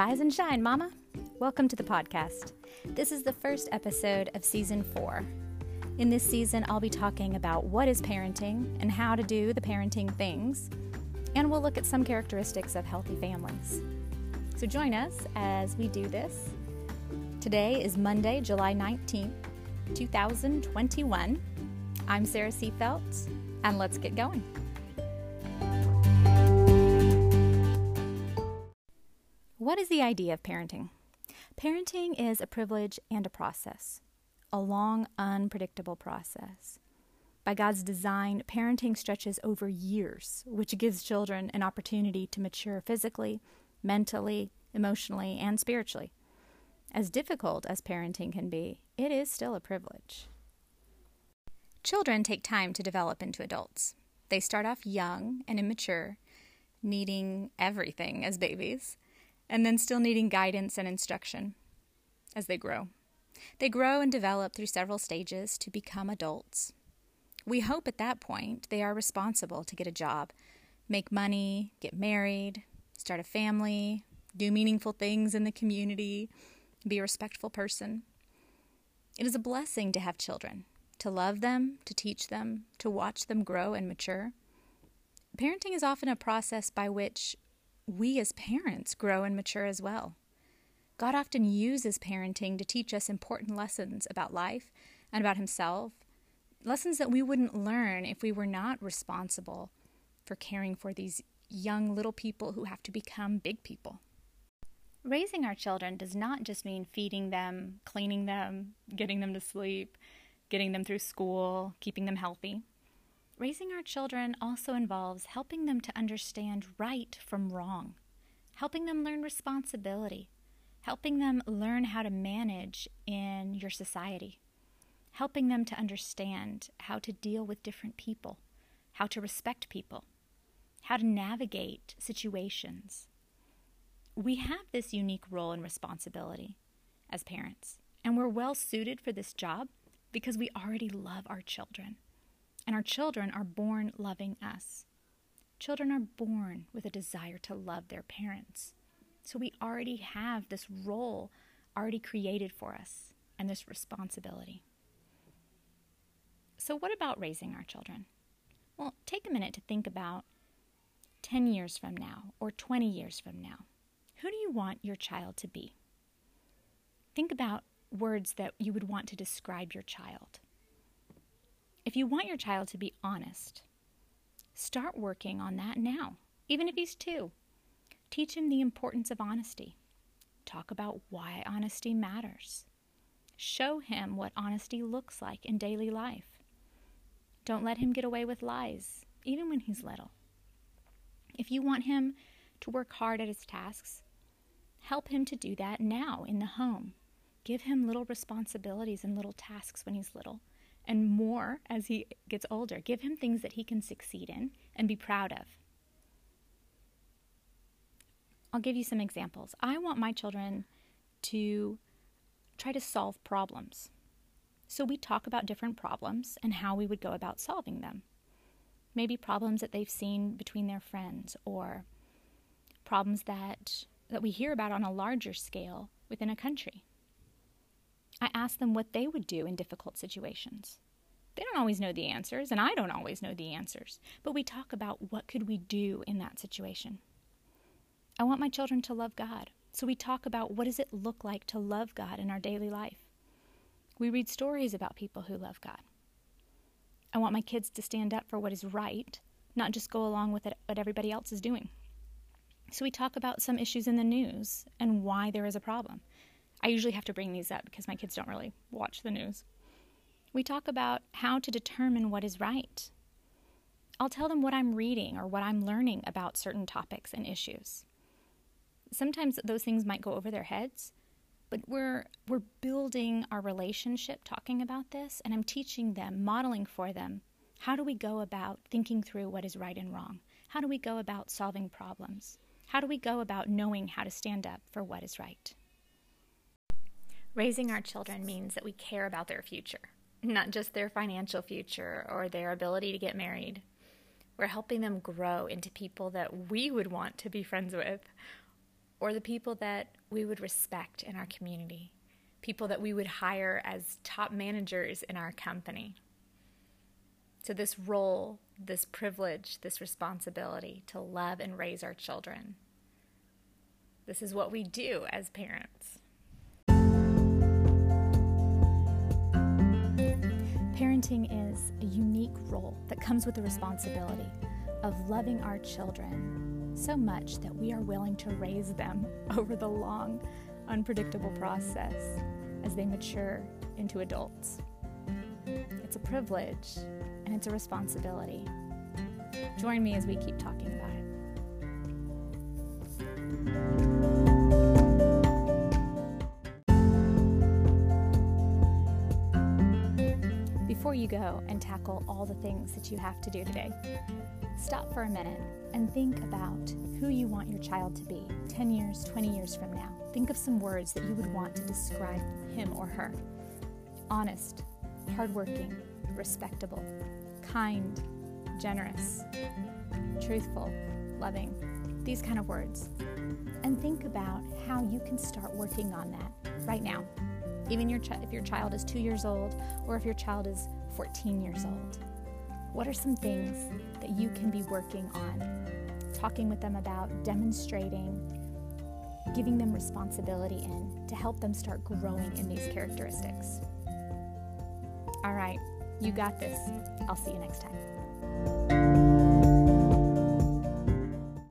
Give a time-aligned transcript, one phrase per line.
[0.00, 0.88] Rise and shine, Mama.
[1.40, 2.54] Welcome to the podcast.
[2.86, 5.22] This is the first episode of season four.
[5.98, 9.60] In this season, I'll be talking about what is parenting and how to do the
[9.60, 10.70] parenting things,
[11.36, 13.82] and we'll look at some characteristics of healthy families.
[14.56, 16.48] So join us as we do this.
[17.42, 19.34] Today is Monday, July 19th,
[19.92, 21.42] 2021.
[22.08, 23.28] I'm Sarah Seafelt,
[23.64, 24.42] and let's get going.
[29.70, 30.88] What is the idea of parenting?
[31.56, 34.00] Parenting is a privilege and a process,
[34.52, 36.80] a long, unpredictable process.
[37.44, 43.40] By God's design, parenting stretches over years, which gives children an opportunity to mature physically,
[43.80, 46.10] mentally, emotionally, and spiritually.
[46.90, 50.26] As difficult as parenting can be, it is still a privilege.
[51.84, 53.94] Children take time to develop into adults.
[54.30, 56.16] They start off young and immature,
[56.82, 58.96] needing everything as babies
[59.50, 61.54] and then still needing guidance and instruction
[62.36, 62.88] as they grow.
[63.58, 66.72] They grow and develop through several stages to become adults.
[67.44, 70.30] We hope at that point they are responsible to get a job,
[70.88, 72.62] make money, get married,
[72.96, 74.04] start a family,
[74.36, 76.30] do meaningful things in the community,
[76.86, 78.02] be a respectful person.
[79.18, 80.64] It is a blessing to have children,
[81.00, 84.32] to love them, to teach them, to watch them grow and mature.
[85.36, 87.34] Parenting is often a process by which
[87.90, 90.14] we as parents grow and mature as well.
[90.96, 94.70] God often uses parenting to teach us important lessons about life
[95.12, 95.92] and about Himself,
[96.64, 99.70] lessons that we wouldn't learn if we were not responsible
[100.24, 104.00] for caring for these young little people who have to become big people.
[105.02, 109.96] Raising our children does not just mean feeding them, cleaning them, getting them to sleep,
[110.50, 112.60] getting them through school, keeping them healthy.
[113.40, 117.94] Raising our children also involves helping them to understand right from wrong,
[118.56, 120.28] helping them learn responsibility,
[120.82, 124.40] helping them learn how to manage in your society,
[125.12, 128.36] helping them to understand how to deal with different people,
[128.92, 130.04] how to respect people,
[130.82, 133.08] how to navigate situations.
[134.14, 136.58] We have this unique role and responsibility
[137.08, 139.68] as parents, and we're well suited for this job
[140.12, 141.96] because we already love our children
[142.70, 144.84] and our children are born loving us.
[145.58, 148.74] Children are born with a desire to love their parents.
[149.24, 151.32] So we already have this role
[151.76, 154.62] already created for us and this responsibility.
[156.58, 158.06] So, what about raising our children?
[158.76, 160.24] Well, take a minute to think about
[161.22, 163.64] 10 years from now or 20 years from now.
[164.22, 165.74] Who do you want your child to be?
[167.16, 170.38] Think about words that you would want to describe your child.
[171.90, 173.62] If you want your child to be honest,
[174.54, 177.32] start working on that now, even if he's two.
[178.10, 179.74] Teach him the importance of honesty.
[180.46, 182.64] Talk about why honesty matters.
[183.34, 186.38] Show him what honesty looks like in daily life.
[187.44, 190.12] Don't let him get away with lies, even when he's little.
[191.36, 192.14] If you want him
[192.60, 194.04] to work hard at his tasks,
[194.78, 196.92] help him to do that now in the home.
[197.42, 200.38] Give him little responsibilities and little tasks when he's little
[200.90, 202.80] and more as he gets older.
[202.80, 205.46] Give him things that he can succeed in and be proud of.
[208.52, 209.54] I'll give you some examples.
[209.60, 210.64] I want my children
[211.22, 211.78] to
[212.58, 213.90] try to solve problems.
[214.66, 218.02] So we talk about different problems and how we would go about solving them.
[218.92, 221.84] Maybe problems that they've seen between their friends or
[222.84, 226.82] problems that that we hear about on a larger scale within a country.
[228.20, 230.78] I ask them what they would do in difficult situations.
[231.36, 234.42] They don't always know the answers, and I don't always know the answers, but we
[234.42, 236.98] talk about what could we do in that situation.
[238.18, 241.24] I want my children to love God, so we talk about what does it look
[241.24, 242.98] like to love God in our daily life.
[243.98, 245.78] We read stories about people who love God.
[247.14, 249.18] I want my kids to stand up for what is right,
[249.56, 251.70] not just go along with it, what everybody else is doing.
[252.72, 256.00] So we talk about some issues in the news and why there is a problem.
[256.62, 259.44] I usually have to bring these up because my kids don't really watch the news.
[260.32, 262.90] We talk about how to determine what is right.
[263.98, 267.84] I'll tell them what I'm reading or what I'm learning about certain topics and issues.
[268.92, 270.92] Sometimes those things might go over their heads,
[271.48, 276.92] but we're we're building our relationship talking about this and I'm teaching them, modeling for
[276.92, 277.22] them
[277.60, 280.20] how do we go about thinking through what is right and wrong?
[280.48, 282.38] How do we go about solving problems?
[282.64, 285.54] How do we go about knowing how to stand up for what is right?
[287.34, 289.78] Raising our children means that we care about their future,
[290.22, 293.62] not just their financial future or their ability to get married.
[294.36, 298.00] We're helping them grow into people that we would want to be friends with
[298.98, 301.92] or the people that we would respect in our community,
[302.42, 305.94] people that we would hire as top managers in our company.
[307.42, 312.56] So, this role, this privilege, this responsibility to love and raise our children.
[314.06, 315.99] This is what we do as parents.
[320.80, 324.24] Parenting is a unique role that comes with the responsibility
[324.82, 329.04] of loving our children so much that we are willing to raise them
[329.36, 330.26] over the long,
[330.68, 332.18] unpredictable process
[332.64, 333.42] as they mature
[333.76, 334.56] into adults.
[335.44, 336.78] It's a privilege
[337.26, 338.46] and it's a responsibility.
[339.58, 340.88] Join me as we keep talking about
[344.16, 344.19] it.
[350.90, 353.70] Before you go and tackle all the things that you have to do today,
[354.60, 355.40] stop for a minute
[355.72, 359.72] and think about who you want your child to be 10 years, 20 years from
[359.72, 359.88] now.
[360.12, 362.20] Think of some words that you would want to describe
[362.56, 363.12] him or her
[364.10, 364.64] honest,
[365.14, 365.76] hardworking,
[366.16, 366.84] respectable,
[367.40, 368.02] kind,
[368.60, 369.22] generous,
[370.20, 370.72] truthful,
[371.20, 371.54] loving,
[372.02, 372.88] these kind of words.
[373.62, 377.04] And think about how you can start working on that right now.
[377.70, 379.54] Even your ch- if your child is two years old
[379.86, 380.66] or if your child is
[380.96, 381.98] 14 years old.
[382.72, 383.68] What are some things
[384.00, 385.66] that you can be working on?
[386.14, 388.20] Talking with them about, demonstrating,
[389.34, 393.60] giving them responsibility in to help them start growing in these characteristics.
[395.24, 395.58] All right,
[396.00, 396.58] you got this.
[397.08, 398.69] I'll see you next time.